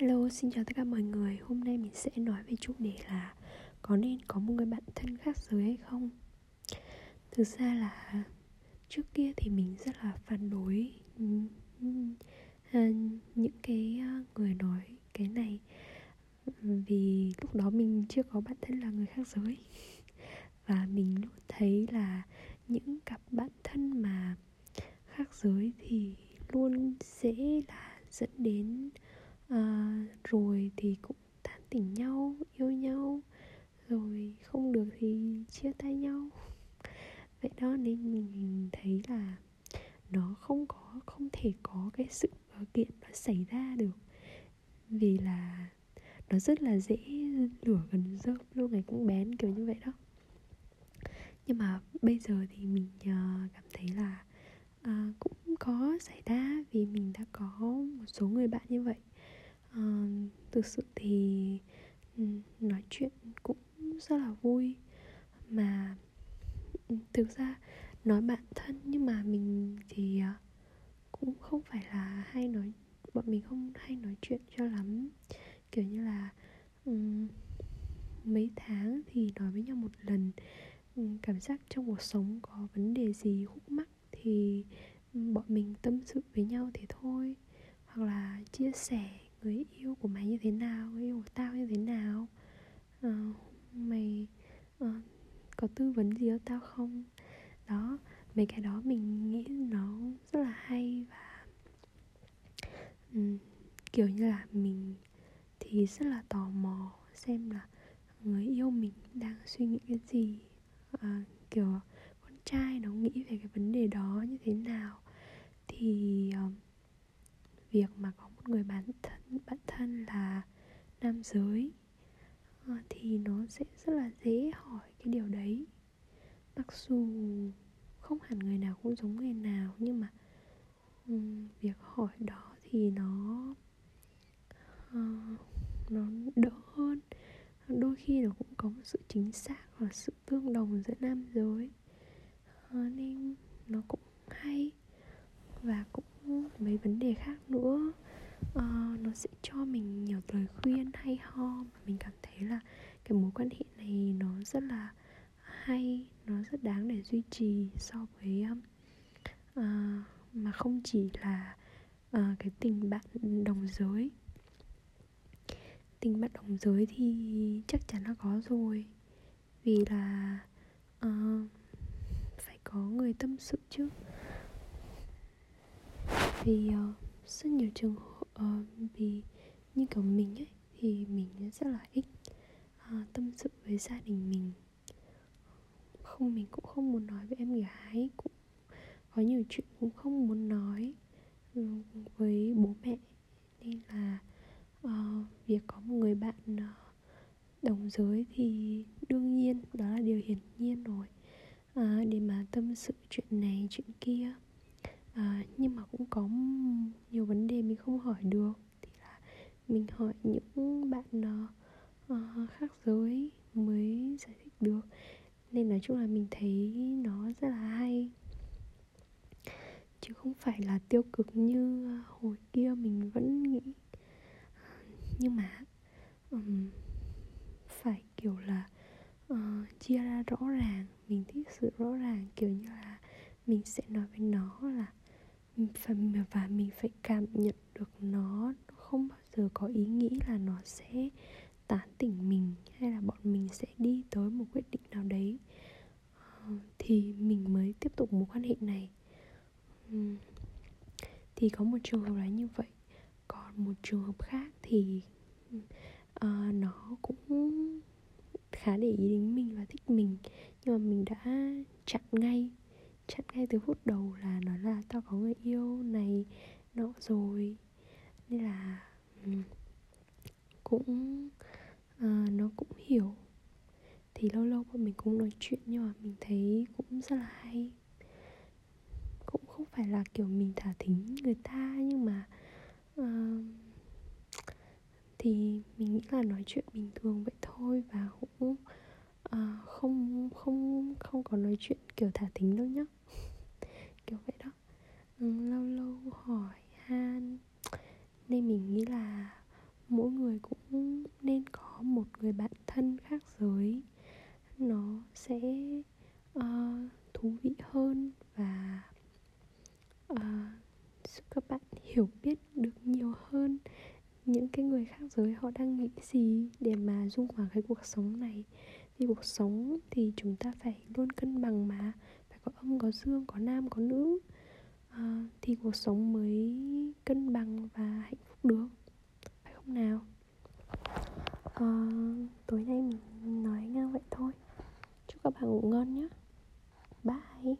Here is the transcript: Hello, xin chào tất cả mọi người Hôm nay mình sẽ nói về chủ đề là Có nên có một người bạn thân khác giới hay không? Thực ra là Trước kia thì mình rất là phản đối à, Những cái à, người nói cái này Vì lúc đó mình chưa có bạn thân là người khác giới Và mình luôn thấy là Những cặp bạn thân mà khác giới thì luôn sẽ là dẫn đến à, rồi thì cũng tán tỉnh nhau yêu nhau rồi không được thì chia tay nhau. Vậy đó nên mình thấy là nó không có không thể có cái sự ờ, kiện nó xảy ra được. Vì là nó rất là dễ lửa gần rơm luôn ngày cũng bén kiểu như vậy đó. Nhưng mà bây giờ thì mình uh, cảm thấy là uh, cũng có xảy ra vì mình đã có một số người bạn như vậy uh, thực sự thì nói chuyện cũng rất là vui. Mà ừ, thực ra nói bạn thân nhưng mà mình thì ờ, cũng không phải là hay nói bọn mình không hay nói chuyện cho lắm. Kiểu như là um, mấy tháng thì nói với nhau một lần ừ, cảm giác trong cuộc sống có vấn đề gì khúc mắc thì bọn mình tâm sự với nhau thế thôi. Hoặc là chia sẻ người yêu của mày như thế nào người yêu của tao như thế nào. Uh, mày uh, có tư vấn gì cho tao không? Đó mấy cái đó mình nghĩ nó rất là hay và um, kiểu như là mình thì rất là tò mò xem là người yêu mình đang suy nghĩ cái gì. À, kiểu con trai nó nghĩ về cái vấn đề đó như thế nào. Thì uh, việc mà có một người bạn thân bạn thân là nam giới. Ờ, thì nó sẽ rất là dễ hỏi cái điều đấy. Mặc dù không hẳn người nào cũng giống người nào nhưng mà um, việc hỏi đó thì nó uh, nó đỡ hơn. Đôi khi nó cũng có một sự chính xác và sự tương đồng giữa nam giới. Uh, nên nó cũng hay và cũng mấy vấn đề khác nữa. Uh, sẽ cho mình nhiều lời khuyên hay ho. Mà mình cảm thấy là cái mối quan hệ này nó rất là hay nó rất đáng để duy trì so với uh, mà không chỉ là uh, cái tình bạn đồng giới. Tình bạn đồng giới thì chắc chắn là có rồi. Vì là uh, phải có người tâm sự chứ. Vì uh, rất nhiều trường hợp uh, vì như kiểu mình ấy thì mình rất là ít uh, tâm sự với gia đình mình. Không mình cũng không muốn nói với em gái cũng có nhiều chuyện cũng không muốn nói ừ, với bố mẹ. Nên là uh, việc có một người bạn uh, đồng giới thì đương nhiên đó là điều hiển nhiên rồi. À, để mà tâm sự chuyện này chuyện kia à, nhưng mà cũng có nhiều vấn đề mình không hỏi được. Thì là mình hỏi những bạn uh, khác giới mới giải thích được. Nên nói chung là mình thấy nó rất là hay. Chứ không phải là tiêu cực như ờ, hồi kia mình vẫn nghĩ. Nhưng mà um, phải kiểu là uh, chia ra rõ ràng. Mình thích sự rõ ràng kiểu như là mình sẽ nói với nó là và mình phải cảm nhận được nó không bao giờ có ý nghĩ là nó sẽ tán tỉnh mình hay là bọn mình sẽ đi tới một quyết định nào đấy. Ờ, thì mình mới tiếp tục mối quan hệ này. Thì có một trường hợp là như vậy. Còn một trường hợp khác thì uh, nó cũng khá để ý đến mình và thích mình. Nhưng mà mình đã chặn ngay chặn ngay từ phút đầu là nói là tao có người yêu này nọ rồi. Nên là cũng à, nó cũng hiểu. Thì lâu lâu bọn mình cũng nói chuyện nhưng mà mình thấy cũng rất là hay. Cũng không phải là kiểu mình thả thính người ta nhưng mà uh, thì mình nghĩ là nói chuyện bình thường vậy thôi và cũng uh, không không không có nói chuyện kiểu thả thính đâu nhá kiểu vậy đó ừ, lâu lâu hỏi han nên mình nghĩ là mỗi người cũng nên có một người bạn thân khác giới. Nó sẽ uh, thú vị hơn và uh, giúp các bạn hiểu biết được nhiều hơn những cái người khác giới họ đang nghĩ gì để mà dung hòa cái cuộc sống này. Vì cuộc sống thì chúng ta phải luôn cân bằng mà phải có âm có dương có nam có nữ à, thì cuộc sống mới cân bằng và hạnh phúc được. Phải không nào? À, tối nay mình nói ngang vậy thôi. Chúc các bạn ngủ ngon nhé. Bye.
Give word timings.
Hello, 0.00 0.28
xin 0.28 0.50
chào 0.50 0.64
tất 0.64 0.72
cả 0.76 0.84
mọi 0.84 1.02
người 1.02 1.36
Hôm 1.36 1.60
nay 1.60 1.78
mình 1.78 1.90
sẽ 1.94 2.10
nói 2.16 2.42
về 2.48 2.56
chủ 2.60 2.72
đề 2.78 2.92
là 3.08 3.34
Có 3.82 3.96
nên 3.96 4.18
có 4.26 4.40
một 4.40 4.52
người 4.52 4.66
bạn 4.66 4.82
thân 4.94 5.16
khác 5.16 5.36
giới 5.36 5.62
hay 5.62 5.76
không? 5.76 6.10
Thực 7.30 7.46
ra 7.46 7.74
là 7.74 8.24
Trước 8.88 9.02
kia 9.14 9.32
thì 9.36 9.50
mình 9.50 9.76
rất 9.84 9.96
là 10.02 10.12
phản 10.26 10.50
đối 10.50 10.92
à, 12.72 12.88
Những 13.34 13.52
cái 13.62 13.98
à, 14.00 14.24
người 14.36 14.54
nói 14.54 14.80
cái 15.14 15.28
này 15.28 15.60
Vì 16.62 17.34
lúc 17.40 17.54
đó 17.54 17.70
mình 17.70 18.04
chưa 18.08 18.22
có 18.22 18.40
bạn 18.40 18.56
thân 18.60 18.80
là 18.80 18.90
người 18.90 19.06
khác 19.06 19.28
giới 19.28 19.56
Và 20.66 20.86
mình 20.90 21.14
luôn 21.14 21.32
thấy 21.48 21.86
là 21.92 22.22
Những 22.68 22.98
cặp 23.06 23.20
bạn 23.30 23.50
thân 23.64 24.02
mà 24.02 24.36
khác 25.06 25.34
giới 25.34 25.72
thì 25.78 26.14
luôn 26.52 26.94
sẽ 27.00 27.32
là 27.68 28.00
dẫn 28.10 28.30
đến 28.38 28.90
à, 29.48 29.94
rồi 30.24 30.70
thì 30.76 30.96
cũng 31.02 31.16
tán 31.42 31.60
tỉnh 31.70 31.94
nhau 31.94 32.36
yêu 32.56 32.70
nhau 32.70 33.20
rồi 33.88 34.34
không 34.42 34.72
được 34.72 34.88
thì 34.98 35.42
chia 35.50 35.72
tay 35.78 35.94
nhau. 35.96 36.28
Vậy 37.42 37.50
đó 37.60 37.76
nên 37.76 38.12
mình 38.12 38.68
thấy 38.72 39.02
là 39.08 39.36
nó 40.10 40.34
không 40.40 40.66
có 40.66 41.00
không 41.06 41.28
thể 41.32 41.52
có 41.62 41.90
cái 41.92 42.06
sự 42.10 42.28
ờ, 42.52 42.64
kiện 42.74 42.88
nó 43.00 43.08
xảy 43.12 43.46
ra 43.50 43.74
được. 43.78 43.98
Vì 44.88 45.18
là 45.18 45.70
nó 46.30 46.38
rất 46.38 46.62
là 46.62 46.78
dễ 46.78 46.98
lửa 47.62 47.82
gần 47.90 48.18
rơm 48.24 48.36
luôn 48.54 48.72
ngày 48.72 48.82
cũng 48.86 49.06
bén 49.06 49.34
kiểu 49.34 49.50
như 49.50 49.66
vậy 49.66 49.76
đó. 49.86 49.92
Nhưng 51.46 51.58
mà 51.58 51.80
bây 52.02 52.18
giờ 52.18 52.46
thì 52.50 52.66
mình 52.66 52.88
uh, 53.00 53.52
cảm 53.54 53.64
thấy 53.74 53.88
là 53.88 54.24
uh, 54.80 55.14
cũng 55.18 55.56
có 55.58 55.98
xảy 56.00 56.22
ra 56.26 56.64
vì 56.72 56.86
mình 56.86 57.12
đã 57.18 57.24
có 57.32 57.58
một 57.98 58.04
số 58.06 58.28
người 58.28 58.48
bạn 58.48 58.62
như 58.68 58.82
vậy 58.82 58.96
uh, 59.78 60.30
thực 60.50 60.66
sự 60.66 60.82
thì 60.94 61.58
nói 62.60 62.82
chuyện 62.90 63.10
cũng 63.98 64.18
rất 64.18 64.24
là 64.24 64.34
vui. 64.42 64.76
Mà 65.50 65.96
ừ, 66.88 66.96
thực 67.12 67.36
ra 67.36 67.58
nói 68.04 68.20
bạn 68.20 68.44
thân 68.54 68.80
nhưng 68.84 69.06
mà 69.06 69.22
mình 69.22 69.76
thì 69.88 70.20
ờ, 70.20 70.32
cũng 71.12 71.34
không 71.38 71.62
phải 71.62 71.84
là 71.92 72.24
hay 72.30 72.48
nói 72.48 72.72
bọn 73.14 73.24
mình 73.26 73.42
không 73.42 73.72
hay 73.74 73.96
nói 73.96 74.14
chuyện 74.22 74.40
cho 74.56 74.64
lắm. 74.64 75.08
Kiểu 75.72 75.84
như 75.84 76.04
là 76.04 76.30
um, 76.84 77.28
mấy 78.24 78.50
tháng 78.56 79.00
thì 79.06 79.32
nói 79.38 79.50
với 79.50 79.62
nhau 79.62 79.76
một 79.76 79.90
lần 80.02 80.32
ừ, 80.96 81.08
cảm 81.22 81.40
giác 81.40 81.60
trong 81.68 81.86
cuộc 81.86 82.02
sống 82.02 82.38
có 82.42 82.68
vấn 82.74 82.94
đề 82.94 83.12
gì 83.12 83.44
khúc 83.44 83.70
mắc 83.70 83.88
thì 84.12 84.64
bọn 85.12 85.44
mình 85.48 85.74
tâm 85.82 86.00
sự 86.06 86.20
với 86.34 86.44
nhau 86.44 86.70
thế 86.74 86.86
thôi. 86.88 87.36
Hoặc 87.86 88.04
là 88.06 88.40
chia 88.52 88.72
sẻ 88.72 89.10
người 89.42 89.64
yêu 89.70 89.94
của 89.94 90.08
mày 90.08 90.26
như 90.26 90.38
thế 90.42 90.50
nào 90.50 90.90
người 90.90 91.04
yêu 91.04 91.16
của 91.16 91.30
tao 91.34 91.54
như 91.54 91.66
thế 91.66 91.76
nào. 91.76 92.26
Uh, 93.06 93.47
mày 93.78 94.26
uh, 94.84 94.94
có 95.56 95.68
tư 95.74 95.90
vấn 95.90 96.12
gì 96.12 96.28
cho 96.28 96.38
tao 96.44 96.60
không? 96.60 97.04
Đó 97.68 97.98
mấy 98.34 98.46
cái 98.46 98.60
đó 98.60 98.82
mình 98.84 99.30
nghĩ 99.30 99.44
nó 99.48 100.00
rất 100.32 100.40
là 100.40 100.54
hay 100.56 101.06
và 101.10 101.46
um, 103.12 103.38
kiểu 103.92 104.08
như 104.08 104.30
là 104.30 104.46
mình 104.52 104.94
thì 105.60 105.86
rất 105.86 106.06
là 106.06 106.22
tò 106.28 106.48
mò 106.48 106.98
xem 107.14 107.50
là 107.50 107.66
người 108.20 108.44
yêu 108.44 108.70
mình 108.70 108.92
đang 109.14 109.36
suy 109.46 109.66
nghĩ 109.66 109.78
cái 109.88 109.98
gì. 110.06 110.38
À, 110.92 111.24
kiểu 111.50 111.80
con 112.20 112.32
trai 112.44 112.80
nó 112.80 112.92
nghĩ 112.92 113.10
về 113.30 113.38
cái 113.38 113.48
vấn 113.54 113.72
đề 113.72 113.86
đó 113.86 114.24
như 114.28 114.38
thế 114.44 114.54
nào. 114.54 115.00
Thì 115.68 116.32
uh, 116.46 116.52
việc 117.70 117.86
mà 117.96 118.12
có 118.16 118.28
một 118.28 118.48
người 118.48 118.64
bạn 118.64 118.84
thân 119.02 119.38
bạn 119.46 119.58
thân 119.66 120.04
là 120.04 120.42
nam 121.00 121.22
giới. 121.24 121.72
Ờ, 122.68 122.74
thì 122.88 123.18
nó 123.18 123.46
sẽ 123.48 123.64
rất 123.84 123.92
là 123.92 124.10
dễ 124.24 124.50
hỏi 124.54 124.88
cái 124.98 125.06
điều 125.12 125.28
đấy. 125.28 125.66
Mặc 126.56 126.72
dù 126.72 127.06
không 128.00 128.18
hẳn 128.22 128.38
người 128.38 128.58
nào 128.58 128.74
cũng 128.82 128.96
giống 128.96 129.16
người 129.16 129.34
nào 129.34 129.74
nhưng 129.78 130.00
mà 130.00 130.08
um, 131.06 131.48
việc 131.60 131.76
hỏi 131.80 132.12
đó 132.18 132.52
thì 132.62 132.90
nó 132.90 133.54
uh, 134.88 135.40
nó 135.90 136.06
đỡ 136.36 136.50
hơn. 136.74 137.00
Đôi 137.68 137.96
khi 137.96 138.20
nó 138.20 138.30
cũng 138.38 138.48
có 138.56 138.68
một 138.68 138.82
sự 138.84 138.98
chính 139.08 139.32
xác 139.32 139.78
và 139.78 139.88
sự 139.92 140.12
tương 140.26 140.52
đồng 140.52 140.82
giữa 140.86 140.94
nam 141.00 141.24
giới. 141.34 141.70
Uh, 142.70 142.92
nên 142.96 143.34
nó 143.68 143.82
cũng 143.88 144.00
hay 144.28 144.70
và 145.62 145.84
cũng 145.92 146.04
mấy 146.58 146.76
vấn 146.76 146.98
đề 146.98 147.14
khác 147.14 147.50
nữa. 147.50 147.92
Uh, 148.58 148.62
sẽ 149.18 149.28
cho 149.42 149.64
mình 149.64 150.04
nhiều 150.04 150.20
lời 150.28 150.46
khuyên 150.56 150.90
hay 150.94 151.18
ho. 151.22 151.46
Mà 151.46 151.80
mình 151.86 151.96
cảm 151.98 152.12
thấy 152.22 152.40
là 152.40 152.60
cái 153.04 153.18
mối 153.18 153.30
quan 153.34 153.50
hệ 153.50 153.64
này 153.76 154.14
nó 154.18 154.28
rất 154.44 154.62
là 154.62 154.92
hay 155.40 156.06
nó 156.26 156.34
rất 156.50 156.62
đáng 156.62 156.88
để 156.88 157.02
duy 157.02 157.22
trì 157.30 157.68
so 157.76 158.06
với 158.20 158.46
uh, 159.60 159.64
mà 160.32 160.52
không 160.52 160.80
chỉ 160.84 161.10
là 161.20 161.56
uh, 162.16 162.38
cái 162.38 162.50
tình 162.60 162.90
bạn 162.90 163.44
đồng 163.44 163.68
giới. 163.68 164.10
Tình 166.00 166.20
bạn 166.20 166.30
đồng 166.34 166.56
giới 166.60 166.86
thì 166.86 167.62
chắc 167.66 167.88
chắn 167.88 168.02
là 168.04 168.14
có 168.18 168.40
rồi. 168.48 168.86
Vì 169.64 169.84
là 169.90 170.38
uh, 171.06 171.46
phải 172.38 172.58
có 172.64 172.78
người 172.78 173.12
tâm 173.12 173.36
sự 173.38 173.58
chứ. 173.70 173.88
Vì 176.44 176.68
uh, 176.68 176.94
rất 177.26 177.50
nhiều 177.50 177.70
trường 177.74 177.94
hợp 177.96 178.17
uh, 178.42 178.66
vì 178.94 179.22
như 179.74 179.86
kiểu 179.90 180.02
mình 180.02 180.34
ấy 180.38 180.48
thì 180.78 181.06
mình 181.06 181.50
rất 181.52 181.66
là 181.66 181.86
ít 181.92 182.04
uh, 182.76 183.12
tâm 183.12 183.30
sự 183.36 183.50
với 183.64 183.78
gia 183.78 184.00
đình 184.00 184.30
mình. 184.30 184.52
Không 186.02 186.34
mình 186.34 186.46
cũng 186.50 186.64
không 186.64 186.92
muốn 186.92 187.06
nói 187.06 187.26
với 187.26 187.38
em 187.38 187.54
gái 187.54 188.10
cũng 188.16 188.32
có 189.10 189.22
nhiều 189.22 189.42
chuyện 189.48 189.66
cũng 189.80 189.90
không 189.90 190.28
muốn 190.28 190.48
nói 190.48 190.94
ừ, 191.54 191.82
với 192.16 192.54
bố 192.54 192.74
mẹ. 192.82 192.96
Nên 193.60 193.80
là 193.88 194.18
uh, 194.86 195.26
việc 195.46 195.60
có 195.66 195.80
một 195.80 195.94
người 195.94 196.14
bạn 196.14 196.34
uh, 196.54 196.60
đồng 197.62 197.90
giới 197.90 198.26
thì 198.34 198.84
đương 199.08 199.36
nhiên 199.36 199.62
đó 199.72 199.88
là 199.88 199.98
điều 200.00 200.20
hiển 200.24 200.38
nhiên 200.58 200.84
rồi. 200.84 201.06
À, 201.74 202.04
để 202.08 202.20
mà 202.20 202.46
tâm 202.50 202.74
sự 202.74 202.94
chuyện 203.10 203.26
này 203.30 203.66
chuyện 203.70 203.86
kia 204.00 204.32
à, 205.18 205.44
nhưng 205.56 205.76
mà 205.76 205.82
cũng 205.92 206.06
có 206.10 206.28
nhiều 207.10 207.24
vấn 207.26 207.46
đề 207.46 207.62
mình 207.62 207.76
không 207.76 207.98
hỏi 207.98 208.22
được. 208.22 208.52
Thì 208.82 208.88
là 209.00 209.18
mình 209.68 209.86
hỏi 209.92 210.12
những 210.22 210.90
bạn 210.90 211.04
uh, 212.12 212.50
khác 212.50 212.72
giới 212.84 213.30
mới 213.54 214.16
giải 214.20 214.34
thích 214.44 214.52
được. 214.60 214.80
Nên 215.52 215.68
nói 215.68 215.80
chung 215.82 215.98
là 215.98 216.06
mình 216.06 216.26
thấy 216.30 216.72
nó 217.04 217.24
rất 217.24 217.48
là 217.48 217.56
hay. 217.56 218.10
Chứ 220.00 220.14
không 220.14 220.34
phải 220.34 220.62
là 220.62 220.78
tiêu 220.88 221.02
cực 221.12 221.36
như 221.36 221.86
ờ, 221.86 222.02
hồi 222.06 222.36
kia 222.52 222.74
mình 222.78 223.10
vẫn 223.10 223.42
nghĩ. 223.42 223.60
Nhưng 225.18 225.36
mà 225.36 225.64
um, 226.30 226.68
phải 227.68 228.02
kiểu 228.16 228.38
là 228.38 228.68
uh, 229.32 229.38
chia 229.80 229.98
ra 229.98 230.22
rõ 230.26 230.50
ràng. 230.50 230.86
Mình 231.08 231.24
thích 231.28 231.48
sự 231.60 231.70
rõ 231.78 231.96
ràng 231.96 232.26
kiểu 232.36 232.50
như 232.50 232.68
là 232.68 232.98
mình 233.46 233.62
sẽ 233.64 233.82
nói 233.88 234.06
với 234.10 234.20
nó 234.20 234.60
là 234.62 234.86
và 236.32 236.46
mình 236.50 236.70
phải 236.80 236.90
cảm 237.02 237.26
nhận 237.32 237.54
được 237.74 237.90
nó 238.00 238.54
không 238.66 239.08
bao 239.08 239.18
giờ 239.36 239.48
có 239.54 239.66
ý 239.66 239.84
nghĩ 239.86 240.10
là 240.28 240.38
nó 240.38 240.60
sẽ 240.64 241.08
tán 241.66 241.88
tỉnh 241.98 242.28
mình 242.28 242.54
hay 242.78 242.90
là 242.90 243.00
bọn 243.00 243.18
mình 243.24 243.48
sẽ 243.48 243.66
đi 243.78 244.02
tới 244.10 244.30
một 244.30 244.44
quyết 244.52 244.64
định 244.70 244.82
nào 244.90 245.04
đấy. 245.04 245.38
Ờ, 246.14 246.52
thì 246.78 247.14
mình 247.18 247.52
mới 247.52 247.74
tiếp 247.80 247.92
tục 247.96 248.12
mối 248.12 248.26
quan 248.32 248.42
hệ 248.42 248.54
này. 248.60 248.90
Thì 251.36 251.48
có 251.48 251.64
một 251.64 251.78
trường 251.84 252.04
hợp 252.04 252.14
là 252.14 252.28
như 252.28 252.48
vậy. 252.56 252.66
Còn 253.28 253.64
một 253.64 253.72
trường 253.82 254.02
hợp 254.02 254.22
khác 254.22 254.52
thì 254.62 255.02
uh, 256.24 256.54
nó 256.54 256.96
cũng 257.02 257.80
khá 258.52 258.76
để 258.76 258.90
ý 258.90 259.08
đến 259.08 259.34
mình 259.34 259.56
và 259.56 259.64
thích 259.68 259.90
mình. 259.90 260.16
Nhưng 260.64 260.74
mà 260.74 260.78
mình 260.78 261.04
đã 261.04 261.52
chặn 261.86 262.02
ngay 262.12 262.50
chặn 263.08 263.24
ngay 263.34 263.46
từ 263.50 263.58
phút 263.58 263.86
đầu 263.86 264.14
là 264.22 264.40
nói 264.44 264.58
là 264.58 264.82
tao 264.88 265.02
có 265.02 265.16
người 265.16 265.34
yêu 265.42 265.82
này 265.82 266.24
nọ 266.74 266.92
rồi. 267.00 267.56
Nên 268.28 268.44
là 268.44 268.82
cũng 270.64 271.28
à, 271.98 272.26
nó 272.32 272.50
cũng 272.56 272.68
hiểu. 272.76 273.14
Thì 274.14 274.30
lâu 274.32 274.44
lâu 274.44 274.64
bọn 274.72 274.84
mình 274.84 274.94
cũng 274.96 275.18
nói 275.18 275.30
chuyện 275.40 275.60
nhưng 275.66 275.86
mà 275.86 275.92
mình 276.02 276.14
thấy 276.20 276.66
cũng 276.76 277.00
rất 277.00 277.16
là 277.16 277.30
hay. 277.32 277.70
Cũng 279.26 279.46
không 279.46 279.66
phải 279.72 279.86
là 279.88 280.04
kiểu 280.14 280.26
mình 280.26 280.52
thả 280.56 280.74
thính 280.78 281.14
người 281.22 281.36
ta 281.42 281.74
nhưng 281.78 282.04
mà 282.04 282.28
uh, 283.00 283.44
thì 285.18 285.62
mình 285.78 285.92
nghĩ 285.92 286.02
là 286.10 286.22
nói 286.22 286.42
chuyện 286.46 286.64
bình 286.72 286.90
thường 286.94 287.24
vậy 287.24 287.34
thôi 287.42 287.82
và 287.92 288.08
cũng 288.20 288.56
uh, 289.36 289.64
không 289.64 290.30
không 290.34 290.94
không 290.98 291.22
có 291.22 291.36
nói 291.36 291.56
chuyện 291.60 291.78
kiểu 291.96 292.10
thả 292.14 292.26
thính 292.34 292.56
đâu 292.56 292.66
nhá 292.66 292.84
kiểu 294.06 294.18
vậy 294.26 294.36
đó 294.44 294.50
ừ, 295.20 295.40
lâu 295.40 295.64
lâu 295.64 295.96
hỏi 296.12 296.54
han 296.84 297.38
nên 298.28 298.48
mình 298.48 298.72
nghĩ 298.74 298.84
là 298.84 299.34
mỗi 299.88 300.10
người 300.10 300.38
cũng 300.38 301.04
nên 301.22 301.44
có 301.52 301.82
một 301.82 302.04
người 302.20 302.32
bạn 302.32 302.50
thân 302.66 302.96
khác 303.04 303.22
giới. 303.38 303.82
Nó 304.58 305.04
sẽ 305.14 305.40
uh, 306.38 306.44
thú 307.14 307.32
vị 307.42 307.54
hơn 307.70 308.12
và 308.36 308.82
uh, 310.12 310.18
giúp 311.04 311.24
các 311.30 311.48
bạn 311.48 311.60
hiểu 311.82 312.08
biết 312.22 312.38
được 312.54 312.74
nhiều 312.84 313.14
hơn 313.28 313.58
những 314.26 314.48
cái 314.48 314.64
người 314.64 314.84
khác 314.84 315.00
giới 315.10 315.32
họ 315.32 315.50
đang 315.54 315.76
nghĩ 315.76 315.90
gì 316.02 316.50
để 316.60 316.74
mà 316.74 317.08
dung 317.08 317.26
hòa 317.36 317.48
cái 317.52 317.62
cuộc 317.68 317.86
sống 317.86 318.20
này. 318.20 318.44
Vì 318.98 319.06
cuộc 319.06 319.24
sống 319.24 319.78
thì 319.90 320.12
chúng 320.16 320.36
ta 320.36 320.52
phải 320.62 320.76
luôn 320.96 321.10
cân 321.10 321.42
bằng 321.42 321.68
mà 321.68 321.92
phải 322.28 322.38
có 322.44 322.52
âm 322.56 322.78
có 322.78 322.90
dương 322.90 323.24
có 323.26 323.38
nam 323.38 323.70
có 323.70 323.82
nữ 323.82 324.18
à, 324.98 325.24
thì 325.42 325.56
cuộc 325.62 325.76
sống 325.76 326.12
mới 326.12 326.56
cân 327.04 327.32
bằng 327.32 327.68
và 327.74 327.84
hạnh 327.84 328.20
phúc 328.28 328.44
được. 328.44 328.68
Phải 329.44 329.52
không 329.54 329.74
nào? 329.74 330.00
À, 331.54 331.88
tối 332.46 332.64
nay 332.64 332.82
mình 332.82 333.42
nói 333.42 333.60
ngang 333.60 333.92
vậy 333.92 334.02
thôi. 334.10 334.32
Chúc 335.06 335.22
các 335.24 335.34
bạn 335.34 335.50
ngủ 335.50 335.60
ngon 335.64 335.94
nhé. 335.94 336.08
Bye. 337.04 337.54